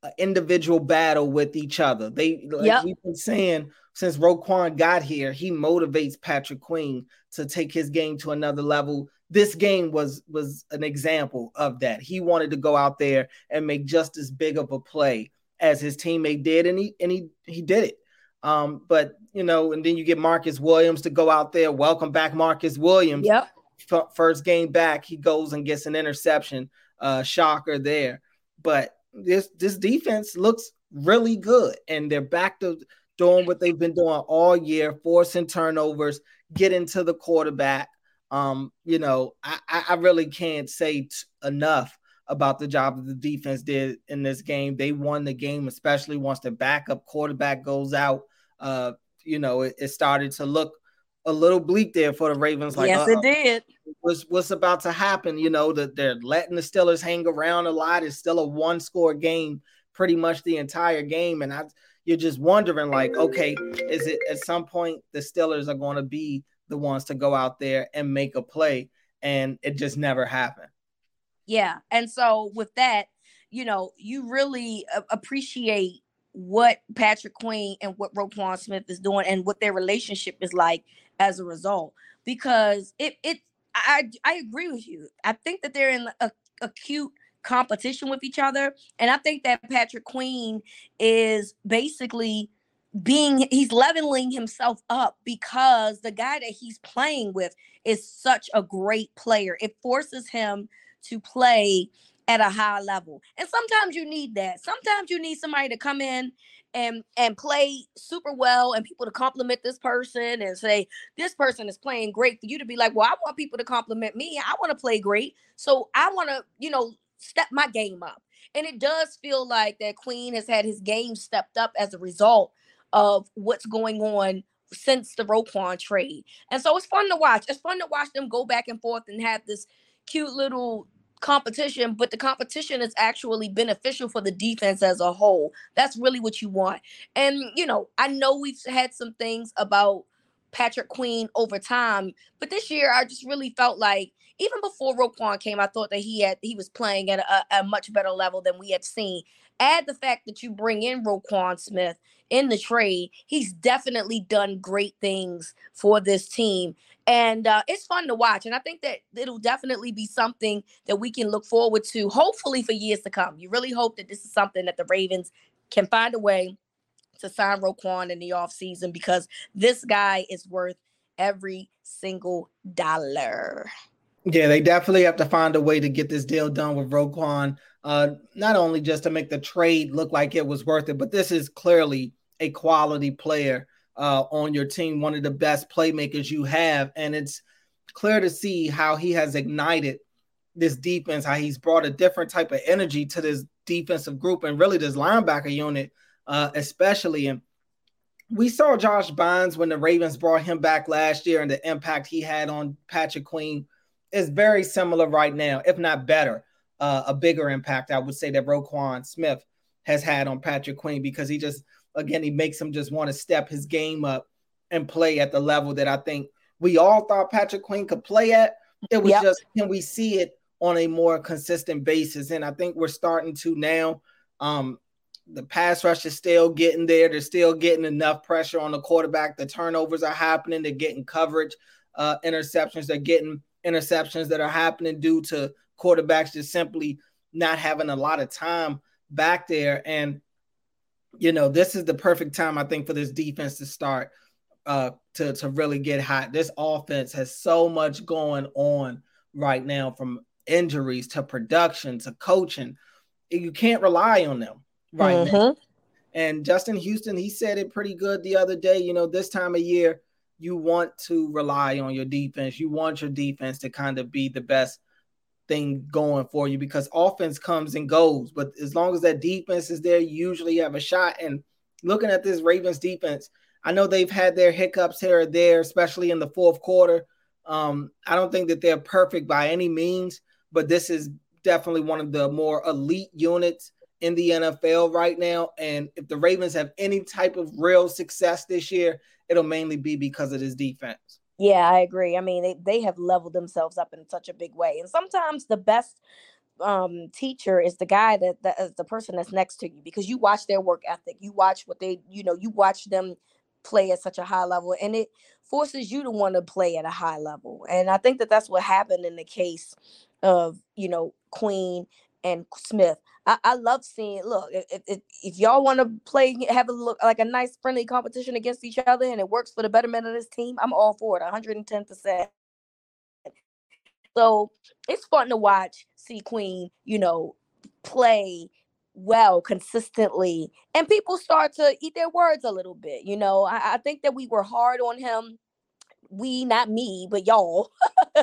[0.02, 2.10] uh, individual battle with each other.
[2.10, 2.84] They like Yep.
[2.84, 8.18] we've been saying since Roquan got here, he motivates Patrick Queen to take his game
[8.18, 9.08] to another level.
[9.32, 12.02] This game was was an example of that.
[12.02, 15.80] He wanted to go out there and make just as big of a play as
[15.80, 17.96] his teammate did, and he and he he did it.
[18.42, 21.72] Um, but you know, and then you get Marcus Williams to go out there.
[21.72, 23.26] Welcome back, Marcus Williams.
[23.26, 23.48] Yep.
[23.90, 26.68] F- first game back, he goes and gets an interception.
[27.00, 28.20] Uh, shocker there.
[28.62, 32.78] But this this defense looks really good, and they're back to
[33.18, 36.20] doing what they've been doing all year, forcing turnovers,
[36.54, 37.88] getting to the quarterback.
[38.32, 39.58] Um, you know, I,
[39.90, 41.10] I really can't say t-
[41.44, 44.76] enough about the job that the defense did in this game.
[44.76, 48.22] They won the game, especially once the backup quarterback goes out.
[48.58, 48.92] Uh,
[49.24, 50.72] you know, it, it started to look
[51.26, 52.76] a little bleak there for the Ravens.
[52.76, 53.62] Like, yes, it did.
[54.00, 55.38] what's what's about to happen?
[55.38, 58.02] You know, that they're letting the Steelers hang around a lot.
[58.02, 59.60] It's still a one score game,
[59.92, 61.64] pretty much the entire game, and I
[62.04, 63.54] you're just wondering, like, okay,
[63.88, 66.42] is it at some point the Steelers are going to be
[66.72, 70.70] the ones to go out there and make a play, and it just never happened.
[71.46, 71.76] Yeah.
[71.90, 73.06] And so with that,
[73.50, 76.00] you know, you really uh, appreciate
[76.32, 80.82] what Patrick Queen and what Roquan Smith is doing and what their relationship is like
[81.20, 81.92] as a result.
[82.24, 83.38] Because it it
[83.74, 85.08] I I agree with you.
[85.24, 86.30] I think that they're in a
[86.62, 88.74] acute competition with each other.
[88.98, 90.62] And I think that Patrick Queen
[90.98, 92.50] is basically
[93.02, 98.62] being he's leveling himself up because the guy that he's playing with is such a
[98.62, 99.56] great player.
[99.60, 100.68] It forces him
[101.04, 101.88] to play
[102.28, 103.20] at a high level.
[103.38, 104.62] And sometimes you need that.
[104.62, 106.32] Sometimes you need somebody to come in
[106.74, 111.68] and and play super well and people to compliment this person and say this person
[111.68, 114.40] is playing great for you to be like, "Well, I want people to compliment me.
[114.44, 118.22] I want to play great." So I want to, you know, step my game up.
[118.54, 121.98] And it does feel like that Queen has had his game stepped up as a
[121.98, 122.52] result
[122.92, 126.24] of what's going on since the Roquan trade.
[126.50, 127.44] And so it's fun to watch.
[127.48, 129.66] It's fun to watch them go back and forth and have this
[130.06, 130.86] cute little
[131.20, 135.52] competition, but the competition is actually beneficial for the defense as a whole.
[135.74, 136.82] That's really what you want.
[137.14, 140.04] And, you know, I know we've had some things about
[140.50, 145.40] Patrick Queen over time, but this year I just really felt like even before Roquan
[145.40, 148.42] came, I thought that he had he was playing at a, a much better level
[148.42, 149.22] than we had seen.
[149.60, 151.96] Add the fact that you bring in Roquan Smith
[152.32, 156.74] in the trade, he's definitely done great things for this team
[157.06, 158.46] and uh, it's fun to watch.
[158.46, 162.62] And I think that it'll definitely be something that we can look forward to, hopefully
[162.62, 163.38] for years to come.
[163.38, 165.32] You really hope that this is something that the Ravens
[165.70, 166.56] can find a way
[167.20, 170.76] to sign Roquan in the offseason because this guy is worth
[171.18, 173.70] every single dollar.
[174.24, 177.56] Yeah, they definitely have to find a way to get this deal done with Roquan.
[177.82, 181.10] Uh, not only just to make the trade look like it was worth it, but
[181.10, 182.12] this is clearly
[182.42, 186.90] a quality player uh, on your team, one of the best playmakers you have.
[186.96, 187.40] And it's
[187.94, 189.98] clear to see how he has ignited
[190.56, 194.58] this defense, how he's brought a different type of energy to this defensive group and
[194.58, 195.92] really this linebacker unit,
[196.26, 197.28] uh, especially.
[197.28, 197.42] And
[198.28, 202.08] we saw Josh Bynes when the Ravens brought him back last year and the impact
[202.08, 203.66] he had on Patrick Queen
[204.10, 206.44] is very similar right now, if not better.
[206.80, 209.44] Uh, a bigger impact, I would say, that Roquan Smith
[209.84, 211.62] has had on Patrick Queen because he just–
[211.94, 214.28] again, he makes him just want to step his game up
[214.70, 216.28] and play at the level that I think
[216.58, 218.56] we all thought Patrick Queen could play at.
[218.90, 219.22] It was yep.
[219.22, 222.30] just can we see it on a more consistent basis?
[222.30, 224.00] And I think we're starting to now.
[224.40, 224.78] Um,
[225.26, 227.08] the pass rush is still getting there.
[227.08, 229.36] They're still getting enough pressure on the quarterback.
[229.36, 230.62] The turnovers are happening.
[230.62, 231.54] They're getting coverage,
[231.94, 232.86] uh, interceptions.
[232.86, 236.98] They're getting interceptions that are happening due to quarterbacks just simply
[237.32, 239.82] not having a lot of time back there.
[239.86, 240.20] And
[241.18, 244.10] you know, this is the perfect time I think for this defense to start
[244.64, 246.32] uh to to really get hot.
[246.32, 249.02] This offense has so much going on
[249.34, 252.76] right now from injuries to production to coaching.
[253.30, 255.36] You can't rely on them right mm-hmm.
[255.36, 255.56] now.
[256.14, 258.78] And Justin Houston, he said it pretty good the other day.
[258.78, 260.02] You know, this time of year,
[260.38, 262.60] you want to rely on your defense.
[262.60, 264.80] You want your defense to kind of be the best
[265.48, 268.32] thing going for you because offense comes and goes.
[268.32, 271.16] But as long as that defense is there, you usually have a shot.
[271.20, 271.42] And
[271.82, 273.30] looking at this Ravens defense,
[273.64, 277.06] I know they've had their hiccups here or there, especially in the fourth quarter.
[277.46, 280.20] Um, I don't think that they're perfect by any means,
[280.52, 281.10] but this is
[281.42, 285.50] definitely one of the more elite units in the NFL right now.
[285.58, 289.96] And if the Ravens have any type of real success this year, it'll mainly be
[289.96, 291.20] because of this defense.
[291.42, 292.16] Yeah, I agree.
[292.16, 294.78] I mean, they, they have leveled themselves up in such a big way.
[294.80, 296.00] And sometimes the best
[296.60, 300.08] um teacher is the guy that that is the person that's next to you because
[300.08, 301.16] you watch their work ethic.
[301.20, 303.16] You watch what they, you know, you watch them
[303.64, 305.08] play at such a high level and it
[305.44, 307.66] forces you to want to play at a high level.
[307.70, 309.74] And I think that that's what happened in the case
[310.22, 311.86] of, you know, Queen
[312.24, 312.98] and Smith.
[313.26, 314.22] I, I love seeing.
[314.24, 317.84] Look, if, if, if y'all want to play, have a look like a nice friendly
[317.86, 320.94] competition against each other, and it works for the betterment of this team, I'm all
[320.94, 321.84] for it, 110.
[321.86, 322.30] percent
[324.16, 324.52] So
[324.88, 325.86] it's fun to watch.
[325.96, 327.36] See Queen, you know,
[327.84, 328.48] play
[328.94, 333.04] well consistently, and people start to eat their words a little bit.
[333.04, 335.38] You know, I, I think that we were hard on him.
[336.10, 337.70] We, not me, but y'all,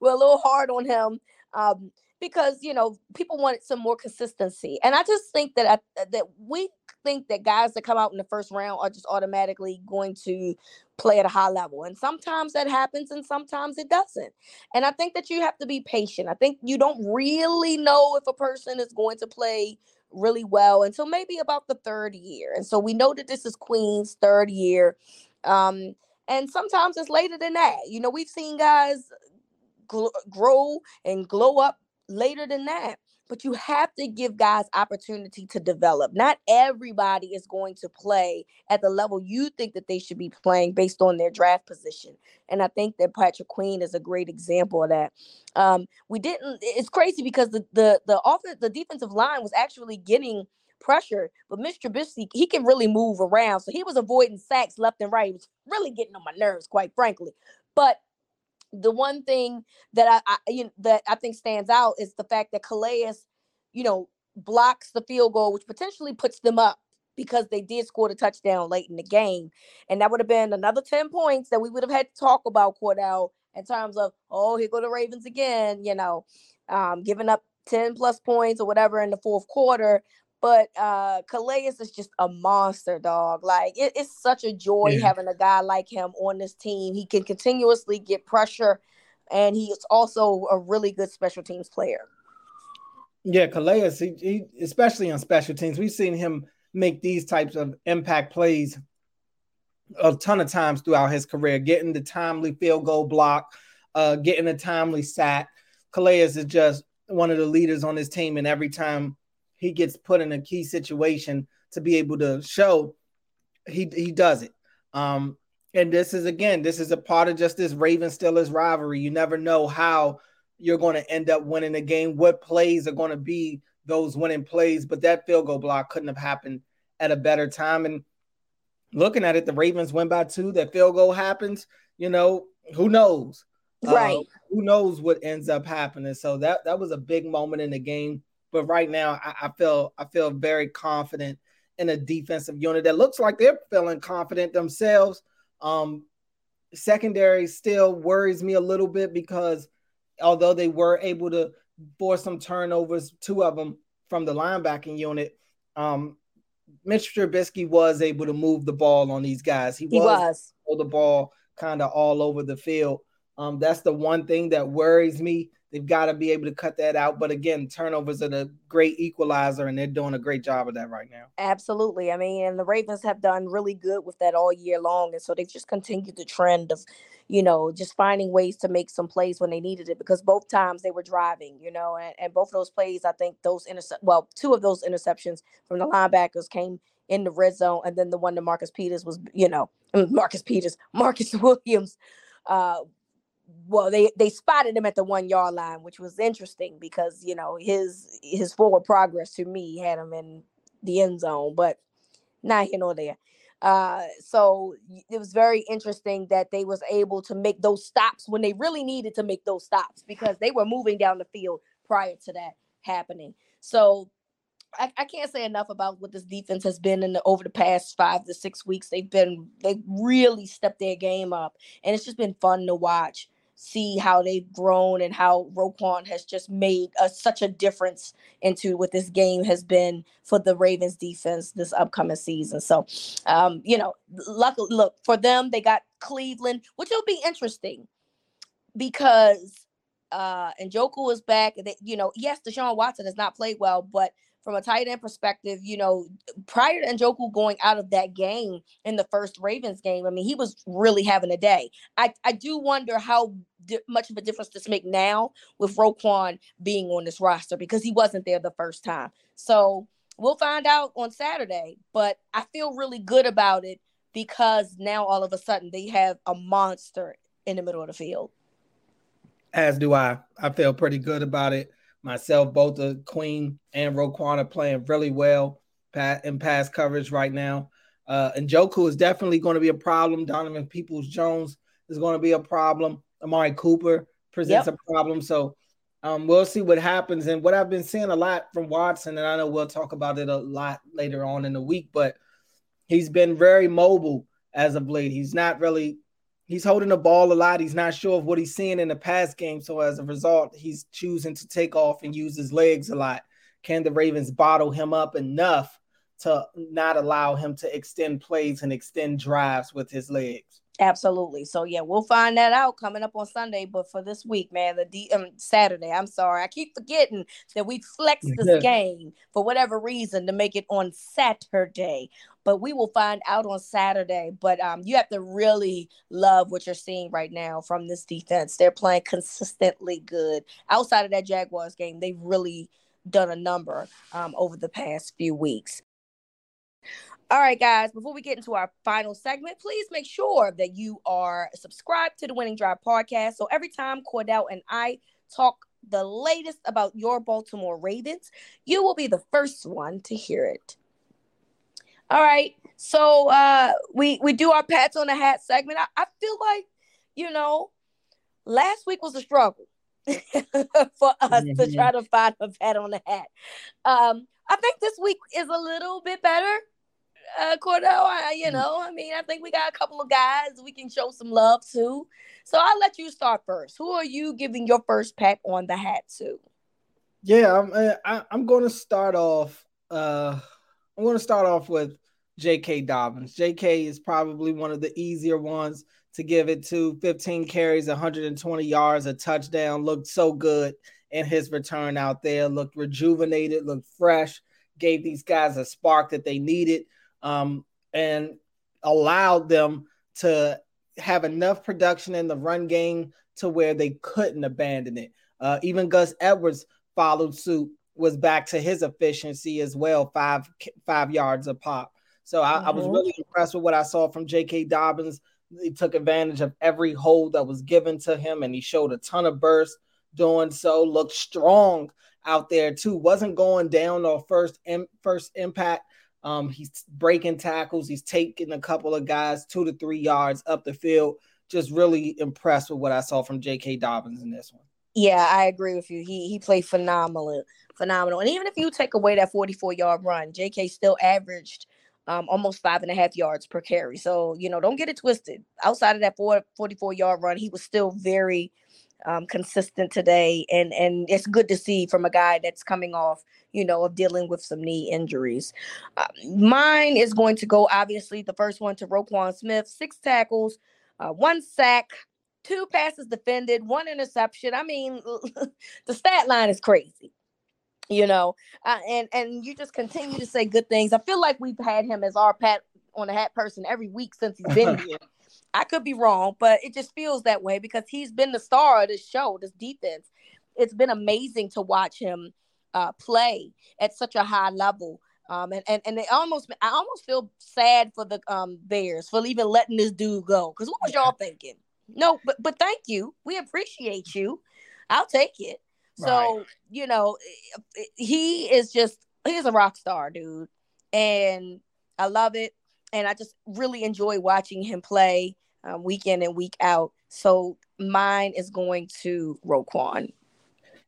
[0.00, 1.20] we're a little hard on him.
[1.54, 6.00] Um, because you know people wanted some more consistency and i just think that I,
[6.00, 6.68] uh, that we
[7.04, 10.54] think that guys that come out in the first round are just automatically going to
[10.96, 14.32] play at a high level and sometimes that happens and sometimes it doesn't
[14.72, 18.16] and i think that you have to be patient i think you don't really know
[18.16, 19.76] if a person is going to play
[20.12, 23.56] really well until maybe about the third year and so we know that this is
[23.56, 24.96] queen's third year
[25.42, 25.94] um
[26.28, 29.10] and sometimes it's later than that you know we've seen guys
[30.30, 32.96] grow and glow up later than that.
[33.28, 36.12] But you have to give guys opportunity to develop.
[36.12, 40.30] Not everybody is going to play at the level you think that they should be
[40.42, 42.14] playing based on their draft position.
[42.50, 45.12] And I think that Patrick Queen is a great example of that.
[45.56, 46.58] Um, we didn't.
[46.60, 50.44] It's crazy because the the the offense, the defensive line was actually getting
[50.82, 51.90] pressure, but Mr.
[51.90, 53.60] Trubisky, he can really move around.
[53.60, 55.30] So he was avoiding sacks left and right.
[55.30, 57.32] It was really getting on my nerves, quite frankly.
[57.74, 58.00] But
[58.72, 62.24] the one thing that I, I you know, that I think stands out is the
[62.24, 63.12] fact that Calais,
[63.72, 66.78] you know, blocks the field goal, which potentially puts them up
[67.16, 69.50] because they did score the touchdown late in the game,
[69.88, 72.42] and that would have been another ten points that we would have had to talk
[72.46, 76.24] about Cordell in terms of oh here go the Ravens again, you know,
[76.68, 80.02] um, giving up ten plus points or whatever in the fourth quarter.
[80.42, 83.44] But uh Calais is just a monster, dog.
[83.44, 85.06] Like it, it's such a joy yeah.
[85.06, 86.94] having a guy like him on this team.
[86.94, 88.80] He can continuously get pressure,
[89.30, 92.08] and he is also a really good special teams player.
[93.24, 97.76] Yeah, Calais, he, he, especially on special teams, we've seen him make these types of
[97.86, 98.78] impact plays
[100.00, 103.52] a ton of times throughout his career, getting the timely field goal block,
[103.94, 105.48] uh, getting a timely sack.
[105.92, 109.16] Calais is just one of the leaders on his team, and every time
[109.62, 112.96] he gets put in a key situation to be able to show
[113.64, 114.52] he he does it.
[114.92, 115.38] Um,
[115.72, 118.98] and this is again, this is a part of just this Raven Steelers rivalry.
[118.98, 120.18] You never know how
[120.58, 124.16] you're going to end up winning the game, what plays are going to be those
[124.16, 124.84] winning plays.
[124.84, 126.62] But that field goal block couldn't have happened
[126.98, 127.86] at a better time.
[127.86, 128.02] And
[128.92, 130.50] looking at it, the Ravens win by two.
[130.50, 131.68] That field goal happens.
[131.98, 133.44] You know, who knows?
[133.80, 134.16] Right.
[134.16, 136.14] Uh, who knows what ends up happening?
[136.14, 138.24] So that that was a big moment in the game.
[138.52, 141.38] But right now, I, I feel I feel very confident
[141.78, 145.22] in a defensive unit that looks like they're feeling confident themselves.
[145.60, 146.04] Um,
[146.74, 149.68] secondary still worries me a little bit because
[150.20, 151.52] although they were able to
[151.98, 155.36] force some turnovers, two of them from the linebacking unit,
[155.76, 156.16] um,
[156.84, 159.78] Mitch Trubisky was able to move the ball on these guys.
[159.78, 160.52] He was, he was.
[160.78, 163.00] the ball kind of all over the field.
[163.38, 165.50] Um, that's the one thing that worries me.
[165.72, 167.18] They've got to be able to cut that out.
[167.18, 170.90] But again, turnovers are the great equalizer, and they're doing a great job of that
[170.90, 171.24] right now.
[171.38, 172.12] Absolutely.
[172.12, 175.14] I mean, and the Ravens have done really good with that all year long.
[175.14, 176.84] And so they've just continued the trend of,
[177.28, 180.46] you know, just finding ways to make some plays when they needed it because both
[180.48, 183.66] times they were driving, you know, and, and both of those plays, I think those
[183.66, 187.96] intercept well, two of those interceptions from the linebackers came in the red zone, and
[187.96, 191.96] then the one to Marcus Peters was, you know, Marcus Peters, Marcus Williams
[192.46, 192.80] uh
[193.66, 197.34] well they they spotted him at the one yard line which was interesting because you
[197.34, 200.42] know his his forward progress to me had him in
[200.82, 201.78] the end zone but
[202.42, 203.16] not here nor there.
[203.60, 204.74] Uh so
[205.10, 208.82] it was very interesting that they was able to make those stops when they really
[208.82, 212.52] needed to make those stops because they were moving down the field prior to that
[212.82, 213.34] happening.
[213.60, 214.10] So
[214.78, 217.50] I, I can't say enough about what this defense has been in the, over the
[217.50, 218.88] past five to six weeks.
[218.88, 223.28] They've been they really stepped their game up, and it's just been fun to watch
[223.62, 228.76] see how they've grown and how Roquan has just made a, such a difference into
[228.76, 232.60] what this game has been for the Ravens defense this upcoming season.
[232.60, 232.86] So,
[233.26, 233.94] um, you know,
[234.26, 237.86] luck, look for them, they got Cleveland, which will be interesting
[238.76, 239.66] because
[240.10, 241.54] uh Njoku is back.
[241.56, 244.12] They, you know, yes, Deshaun Watson has not played well, but
[244.42, 246.06] from a tight end perspective, you know,
[246.46, 250.24] prior to Njoku going out of that game in the first Ravens game, I mean,
[250.24, 251.70] he was really having a day.
[251.96, 256.38] I, I do wonder how di- much of a difference this make now with Roquan
[256.62, 259.10] being on this roster because he wasn't there the first time.
[259.36, 259.86] So
[260.18, 263.80] we'll find out on Saturday, but I feel really good about it
[264.12, 267.94] because now all of a sudden they have a monster in the middle of the
[267.94, 268.30] field.
[269.54, 270.18] As do I.
[270.38, 271.70] I feel pretty good about it
[272.02, 275.60] myself, both the Queen and Roquan are playing really well
[275.94, 277.70] in pass coverage right now.
[278.06, 280.24] Uh, Njoku is definitely going to be a problem.
[280.24, 281.56] Donovan Peoples Jones
[281.88, 283.02] is going to be a problem.
[283.22, 284.74] Amari Cooper presents yep.
[284.74, 285.20] a problem.
[285.20, 285.56] So
[286.02, 287.26] um, we'll see what happens.
[287.26, 290.18] And what I've been seeing a lot from Watson, and I know we'll talk about
[290.18, 292.16] it a lot later on in the week, but
[292.88, 295.12] he's been very mobile as of late.
[295.12, 295.98] He's not really
[296.52, 297.60] he's holding the ball a lot.
[297.60, 299.62] He's not sure of what he's seeing in the pass game.
[299.62, 303.22] So as a result, he's choosing to take off and use his legs a lot.
[303.62, 305.78] Can the Ravens bottle him up enough
[306.20, 310.61] to not allow him to extend plays and extend drives with his legs?
[310.82, 311.44] Absolutely.
[311.44, 313.66] So yeah, we'll find that out coming up on Sunday.
[313.66, 315.90] But for this week, man, the D um, Saturday.
[315.90, 320.56] I'm sorry, I keep forgetting that we flexed this game for whatever reason to make
[320.56, 322.10] it on Saturday
[322.44, 324.32] but we will find out on Saturday.
[324.40, 328.56] But um, you have to really love what you're seeing right now from this defense.
[328.56, 330.44] They're playing consistently good.
[330.68, 332.68] Outside of that Jaguars game, they've really
[333.08, 335.82] done a number um, over the past few weeks.
[337.32, 341.00] All right, guys, before we get into our final segment, please make sure that you
[341.06, 343.36] are subscribed to the Winning Drive podcast.
[343.36, 344.98] So every time Cordell and I
[345.34, 348.30] talk the latest about your Baltimore Ravens,
[348.66, 350.76] you will be the first one to hear it.
[352.10, 352.54] All right.
[352.76, 355.78] So uh we we do our pats on the hat segment.
[355.78, 356.66] I, I feel like,
[357.16, 357.70] you know,
[358.44, 359.64] last week was a struggle
[360.06, 361.54] for us mm-hmm.
[361.54, 363.28] to try to find a pat on the hat.
[363.86, 366.58] Um, I think this week is a little bit better.
[367.40, 368.52] Uh Cordell, I, you mm.
[368.52, 371.30] know, I mean, I think we got a couple of guys we can show some
[371.30, 372.06] love to.
[372.44, 373.76] So I'll let you start first.
[373.78, 376.38] Who are you giving your first pat on the hat to?
[377.22, 380.38] Yeah, I'm uh, I, am i am going to start off uh,
[380.96, 381.96] I'm going to start off with
[382.38, 382.82] J.K.
[382.82, 383.34] Dobbins.
[383.34, 383.86] J.K.
[383.86, 386.98] is probably one of the easier ones to give it to.
[387.00, 389.84] 15 carries, 120 yards, a touchdown.
[389.84, 390.74] Looked so good
[391.10, 392.48] in his return out there.
[392.48, 394.40] Looked rejuvenated, looked fresh.
[394.78, 396.84] Gave these guys a spark that they needed,
[397.22, 398.36] um, and
[398.82, 400.60] allowed them to
[400.98, 405.12] have enough production in the run game to where they couldn't abandon it.
[405.40, 410.48] Uh, even Gus Edwards followed suit, was back to his efficiency as well, five
[410.86, 411.92] five yards a pop.
[412.24, 412.66] So I, mm-hmm.
[412.66, 412.94] I was mm-hmm.
[412.94, 414.64] really impressed with what I saw from J.K.
[414.64, 415.20] Dobbins.
[415.62, 418.98] He took advantage of every hold that was given to him, and he showed a
[418.98, 419.76] ton of burst
[420.14, 420.84] doing so.
[420.84, 421.90] Looked strong
[422.24, 422.96] out there too.
[422.96, 424.58] Wasn't going down on first
[425.02, 425.82] first impact.
[426.24, 427.88] Um, he's breaking tackles.
[427.88, 431.16] He's taking a couple of guys two to three yards up the field.
[431.48, 433.76] Just really impressed with what I saw from J.K.
[433.76, 434.62] Dobbins in this one.
[434.94, 436.04] Yeah, I agree with you.
[436.04, 437.44] He he played phenomenal,
[437.76, 438.20] phenomenal.
[438.20, 440.68] And even if you take away that 44 yard run, J.K.
[440.68, 441.66] still averaged
[442.06, 443.96] um, almost five and a half yards per carry.
[443.96, 445.44] So, you know, don't get it twisted.
[445.62, 448.52] Outside of that four, 44 yard run, he was still very
[449.06, 450.46] um, consistent today.
[450.50, 453.22] And, and it's good to see from a guy that's coming off,
[453.52, 455.52] you know, of dealing with some knee injuries.
[455.96, 460.58] Uh, mine is going to go, obviously, the first one to Roquan Smith, six tackles,
[461.00, 461.90] uh, one sack,
[462.44, 464.54] two passes defended, one interception.
[464.54, 465.00] I mean,
[465.86, 467.12] the stat line is crazy
[467.88, 468.34] you know,
[468.64, 470.92] uh, and and you just continue to say good things.
[470.92, 472.62] I feel like we've had him as our pat
[472.94, 474.98] on the hat person every week since he's been here.
[475.54, 478.82] I could be wrong, but it just feels that way because he's been the star
[478.82, 480.10] of this show, this defense.
[480.56, 482.32] It's been amazing to watch him
[482.74, 485.00] uh, play at such a high level.
[485.28, 489.24] Um, and, and and they almost I almost feel sad for the um Bears for
[489.24, 490.50] even letting this dude go.
[490.50, 491.54] Because what was y'all thinking?
[491.88, 493.14] No, but but thank you.
[493.24, 494.40] We appreciate you.
[494.90, 495.58] I'll take it.
[495.96, 496.46] So, right.
[496.70, 497.16] you know,
[497.96, 500.48] he is just he's a rock star, dude.
[500.92, 501.60] And
[501.98, 502.54] I love it.
[502.92, 506.92] And I just really enjoy watching him play um, week in and week out.
[507.08, 510.12] So mine is going to Roquan.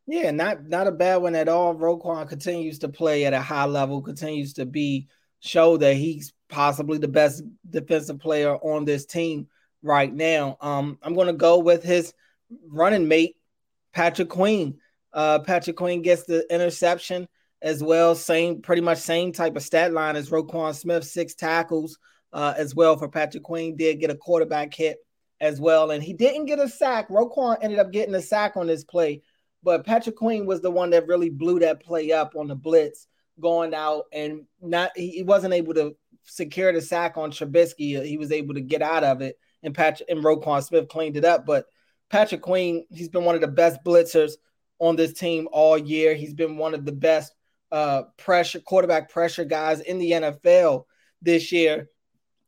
[0.07, 1.75] Yeah, not not a bad one at all.
[1.75, 5.09] Roquan continues to play at a high level, continues to be
[5.41, 9.47] show that he's possibly the best defensive player on this team
[9.83, 10.57] right now.
[10.61, 12.13] Um, I'm going to go with his
[12.69, 13.37] running mate,
[13.93, 14.79] Patrick Queen.
[15.13, 17.29] Uh, Patrick Queen gets the interception
[17.63, 18.15] as well.
[18.15, 21.99] Same, pretty much same type of stat line as Roquan Smith, six tackles
[22.33, 23.77] uh, as well for Patrick Queen.
[23.77, 24.99] Did get a quarterback hit
[25.41, 27.09] as well, and he didn't get a sack.
[27.09, 29.23] Roquan ended up getting a sack on this play,
[29.65, 33.09] but Patrick Queen was the one that really blew that play up on the blitz,
[33.41, 34.91] going out and not.
[34.95, 38.05] He wasn't able to secure the sack on Trubisky.
[38.05, 41.25] He was able to get out of it, and Patrick and Roquan Smith cleaned it
[41.25, 41.47] up.
[41.47, 41.65] But
[42.11, 44.33] Patrick Queen, he's been one of the best blitzers
[44.79, 46.15] on this team all year.
[46.15, 47.33] He's been one of the best
[47.73, 50.85] uh, pressure quarterback pressure guys in the NFL
[51.23, 51.89] this year.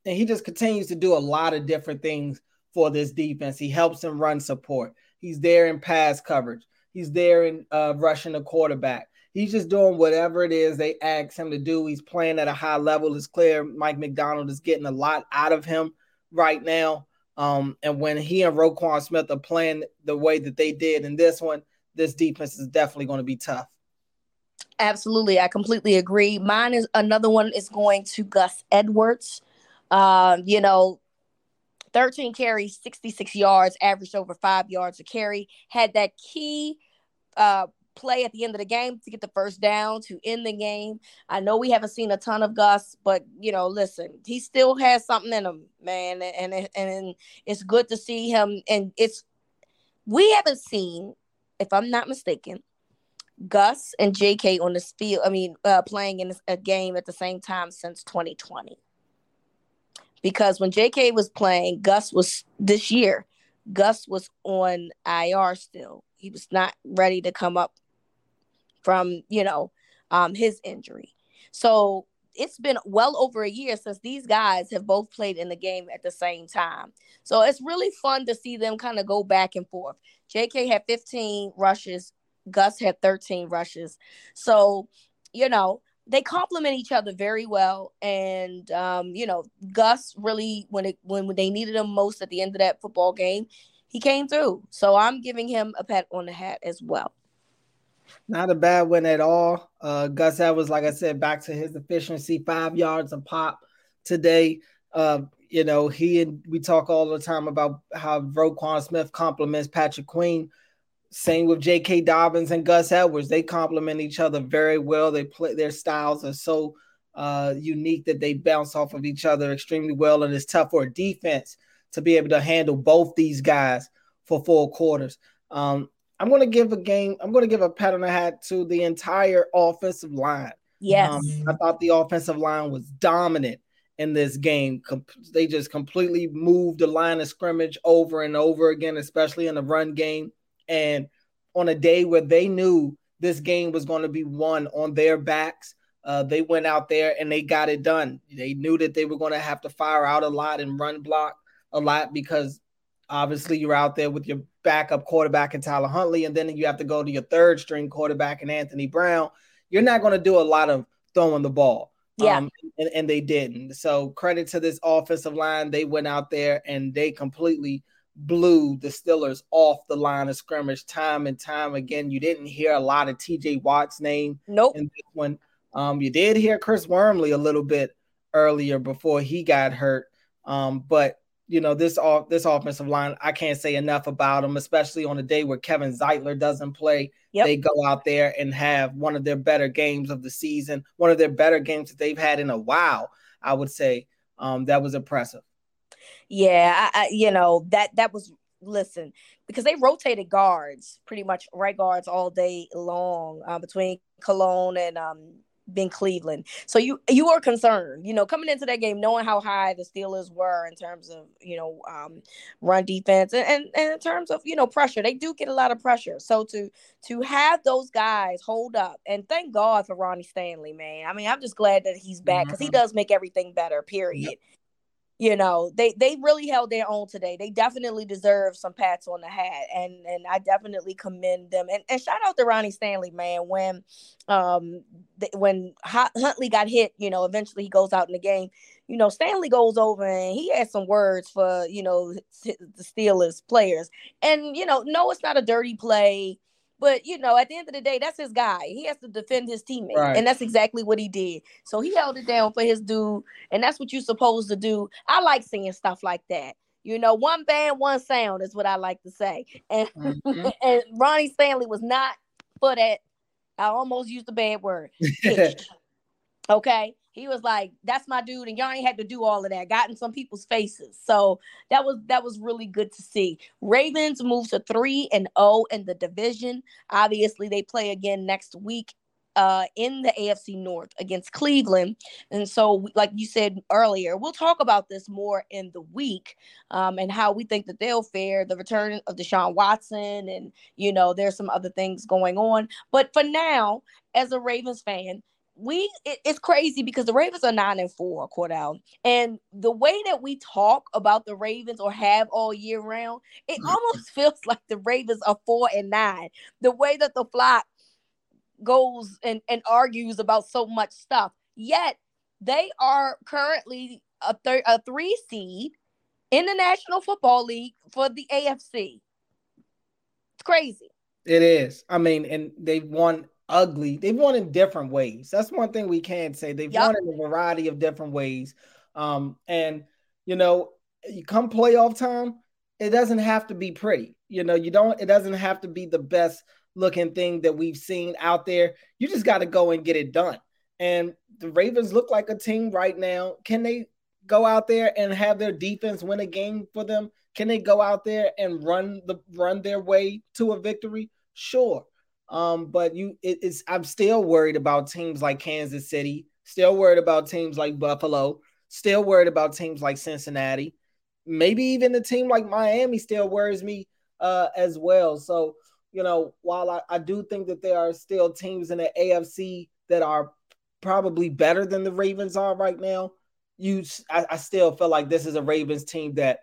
[0.04, 2.40] And he just continues to do a lot of different things
[2.74, 3.58] for this defense.
[3.58, 4.92] He helps them run support.
[5.18, 6.64] He's there in pass coverage.
[6.96, 9.08] He's there in uh, rushing the quarterback.
[9.34, 11.84] He's just doing whatever it is they ask him to do.
[11.84, 13.14] He's playing at a high level.
[13.14, 15.92] It's clear Mike Macdonald is getting a lot out of him
[16.32, 17.06] right now.
[17.36, 21.16] Um, and when he and Roquan Smith are playing the way that they did in
[21.16, 21.60] this one,
[21.94, 23.66] this defense is definitely going to be tough.
[24.78, 26.38] Absolutely, I completely agree.
[26.38, 29.42] Mine is another one is going to Gus Edwards.
[29.90, 31.00] Um, you know,
[31.92, 35.50] 13 carries, 66 yards, averaged over five yards a carry.
[35.68, 36.78] Had that key
[37.36, 40.46] uh, play at the end of the game to get the first down to end
[40.46, 41.00] the game.
[41.28, 44.76] I know we haven't seen a ton of Gus, but you know, listen, he still
[44.76, 47.14] has something in him, man, and and, and
[47.46, 48.62] it's good to see him.
[48.68, 49.24] And it's
[50.06, 51.14] we haven't seen
[51.58, 52.62] if I'm not mistaken,
[53.48, 57.12] Gus and JK on this field, I mean, uh, playing in a game at the
[57.12, 58.78] same time since 2020.
[60.22, 63.26] Because when JK was playing, Gus was this year,
[63.72, 66.02] Gus was on IR still.
[66.16, 67.72] He was not ready to come up
[68.82, 69.72] from, you know,
[70.10, 71.14] um, his injury.
[71.50, 75.56] So it's been well over a year since these guys have both played in the
[75.56, 76.92] game at the same time.
[77.22, 79.96] So it's really fun to see them kind of go back and forth.
[80.32, 82.12] JK had 15 rushes,
[82.50, 83.98] Gus had 13 rushes.
[84.34, 84.88] So,
[85.32, 87.92] you know, they complement each other very well.
[88.00, 92.40] And um, you know, Gus really when it when they needed him most at the
[92.40, 93.46] end of that football game,
[93.96, 94.62] he came through.
[94.68, 97.14] So I'm giving him a pat on the hat as well.
[98.28, 99.70] Not a bad win at all.
[99.80, 103.58] Uh, Gus Edwards, like I said, back to his efficiency, five yards a pop
[104.04, 104.60] today.
[104.92, 109.66] Uh, you know, he and we talk all the time about how Roquan Smith compliments
[109.66, 110.50] Patrick Queen.
[111.10, 112.02] same with J.K.
[112.02, 113.30] Dobbins and Gus Edwards.
[113.30, 115.10] They complement each other very well.
[115.10, 116.74] They play their styles are so
[117.14, 120.82] uh, unique that they bounce off of each other extremely well, and it's tough for
[120.82, 121.56] a defense
[121.96, 123.88] to be able to handle both these guys
[124.26, 125.16] for four quarters.
[125.50, 125.88] Um,
[126.20, 127.16] I'm going to give a game.
[127.20, 130.52] I'm going to give a pat on the hat to the entire offensive line.
[130.78, 133.62] Yes, um, I thought the offensive line was dominant
[133.96, 134.82] in this game.
[134.86, 139.54] Com- they just completely moved the line of scrimmage over and over again, especially in
[139.54, 140.32] the run game.
[140.68, 141.06] And
[141.54, 145.16] on a day where they knew this game was going to be won on their
[145.16, 145.74] backs,
[146.04, 148.20] uh, they went out there and they got it done.
[148.30, 151.00] They knew that they were going to have to fire out a lot and run
[151.00, 151.38] block
[151.76, 152.60] a lot because
[153.08, 156.78] obviously you're out there with your backup quarterback in Tyler Huntley, and then you have
[156.78, 159.30] to go to your third string quarterback in Anthony Brown.
[159.70, 161.92] You're not going to do a lot of throwing the ball.
[162.18, 162.38] Yeah.
[162.38, 163.74] Um, and, and they didn't.
[163.74, 165.70] So credit to this offensive line.
[165.70, 167.84] They went out there and they completely
[168.16, 172.10] blew the Steelers off the line of scrimmage time and time again.
[172.10, 174.76] You didn't hear a lot of TJ Watt's name nope.
[174.76, 175.38] in this one.
[175.74, 177.94] Um, you did hear Chris Wormley a little bit
[178.32, 180.06] earlier before he got hurt.
[180.46, 184.56] Um, but you know this off this offensive line, I can't say enough about them,
[184.56, 187.12] especially on a day where Kevin Zeitler doesn't play.
[187.32, 187.46] Yep.
[187.46, 191.10] They go out there and have one of their better games of the season, one
[191.10, 193.10] of their better games that they've had in a while.
[193.42, 194.06] I would say
[194.38, 195.42] um, that was impressive.
[196.28, 199.12] Yeah, I, I, you know that that was listen
[199.46, 204.98] because they rotated guards pretty much right guards all day long uh, between Colon and
[204.98, 205.34] um,
[205.68, 206.46] Ben Cleveland.
[206.66, 209.84] So you you were concerned, you know, coming into that game, knowing how high the
[209.84, 212.22] Steelers were in terms of you know um,
[212.60, 215.54] run defense and, and and in terms of you know pressure, they do get a
[215.54, 216.18] lot of pressure.
[216.18, 216.70] So to
[217.06, 221.06] to have those guys hold up, and thank God for Ronnie Stanley, man.
[221.08, 222.64] I mean, I'm just glad that he's back because mm-hmm.
[222.66, 223.82] he does make everything better.
[223.82, 224.22] Period.
[224.30, 224.38] Yep
[225.18, 227.36] you know they they really held their own today.
[227.38, 231.66] They definitely deserve some pats on the hat and and i definitely commend them.
[231.72, 233.82] And, and shout out to ronnie stanley man when
[234.28, 234.82] um
[235.34, 238.50] when huntley got hit you know eventually he goes out in the game
[238.88, 242.12] you know stanley goes over and he has some words for you know
[242.44, 243.90] the steelers players.
[244.22, 246.38] And you know no it's not a dirty play
[246.78, 248.60] but you know, at the end of the day, that's his guy.
[248.64, 250.16] He has to defend his teammate, right.
[250.16, 251.42] and that's exactly what he did.
[251.64, 254.88] So he held it down for his dude, and that's what you're supposed to do.
[255.08, 256.56] I like seeing stuff like that.
[256.82, 259.46] You know, one band, one sound is what I like to say.
[259.70, 260.48] And mm-hmm.
[260.62, 262.14] and Ronnie Stanley was not
[262.60, 263.00] for that.
[263.58, 264.90] I almost used a bad word.
[266.50, 269.50] okay he was like, "That's my dude," and y'all ain't had to do all of
[269.50, 269.68] that.
[269.68, 271.40] Got in some people's faces, so
[271.70, 273.38] that was that was really good to see.
[273.60, 276.62] Ravens moved to three and zero oh in the division.
[276.90, 278.94] Obviously, they play again next week
[279.36, 281.96] uh, in the AFC North against Cleveland.
[282.30, 286.36] And so, like you said earlier, we'll talk about this more in the week
[286.70, 290.92] um, and how we think that they'll fare, the return of Deshaun Watson, and, you
[290.92, 292.68] know, there's some other things going on.
[292.90, 293.82] But for now,
[294.14, 295.22] as a Ravens fan,
[295.56, 299.94] we it, it's crazy because the Ravens are nine and four, Cordell, and the way
[300.04, 304.60] that we talk about the Ravens or have all year round, it almost feels like
[304.68, 306.28] the Ravens are four and nine.
[306.60, 307.66] The way that the flock
[308.62, 311.96] goes and and argues about so much stuff, yet
[312.40, 315.72] they are currently a third a three seed
[316.30, 319.00] in the National Football League for the AFC.
[320.34, 320.90] It's crazy.
[321.24, 321.82] It is.
[321.88, 323.96] I mean, and they've won ugly.
[323.96, 325.30] They've won in different ways.
[325.30, 326.52] That's one thing we can say.
[326.52, 326.82] They've yep.
[326.86, 328.54] won in a variety of different ways.
[328.94, 329.84] Um, and
[330.24, 330.70] you know,
[331.08, 332.34] you come playoff time,
[332.78, 334.16] it doesn't have to be pretty.
[334.28, 335.00] You know, you don't.
[335.00, 336.42] It doesn't have to be the best
[336.74, 338.74] looking thing that we've seen out there.
[338.98, 340.38] You just got to go and get it done.
[340.78, 343.36] And the Ravens look like a team right now.
[343.44, 343.86] Can they
[344.26, 347.10] go out there and have their defense win a game for them?
[347.34, 351.10] Can they go out there and run the run their way to a victory?
[351.34, 351.84] Sure.
[352.28, 356.98] Um, but you, it, it's I'm still worried about teams like Kansas City, still worried
[356.98, 360.74] about teams like Buffalo, still worried about teams like Cincinnati,
[361.24, 363.86] maybe even a team like Miami still worries me
[364.20, 365.18] uh, as well.
[365.18, 365.54] So
[365.92, 369.70] you know, while I, I do think that there are still teams in the AFC
[369.88, 370.30] that are
[370.82, 373.12] probably better than the Ravens are right now,
[373.56, 376.40] you I, I still feel like this is a Ravens team that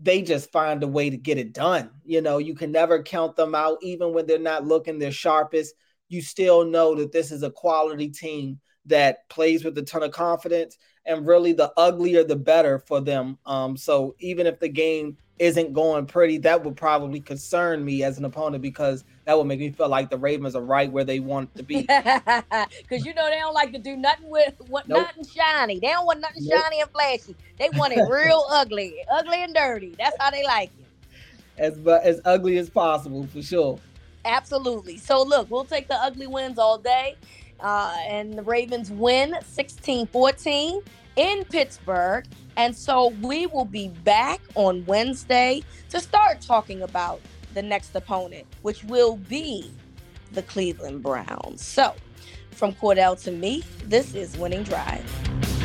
[0.00, 1.90] they just find a way to get it done.
[2.04, 5.74] You know, you can never count them out, even when they're not looking their sharpest.
[6.08, 10.12] You still know that this is a quality team that plays with a ton of
[10.12, 13.38] confidence, and really the uglier the better for them.
[13.46, 18.18] Um, so even if the game isn't going pretty, that would probably concern me as
[18.18, 21.20] an opponent because that would make me feel like the Ravens are right where they
[21.20, 21.86] want to be.
[22.88, 24.98] Because you know they don't like to do nothing with what nope.
[24.98, 25.80] nothing shiny.
[25.80, 26.62] They don't want nothing nope.
[26.62, 27.34] shiny and flashy.
[27.58, 29.94] They want it real ugly, ugly and dirty.
[29.98, 30.86] That's how they like it.
[31.58, 33.80] As but as ugly as possible for sure.
[34.24, 34.96] Absolutely.
[34.98, 37.16] So look, we'll take the ugly wins all day.
[37.58, 40.82] Uh, and the Ravens win 16 14
[41.16, 42.26] in Pittsburgh.
[42.56, 47.20] And so we will be back on Wednesday to start talking about
[47.56, 49.70] the next opponent, which will be
[50.32, 51.64] the Cleveland Browns.
[51.64, 51.94] So
[52.50, 55.55] from Cordell to me, this is Winning Drive.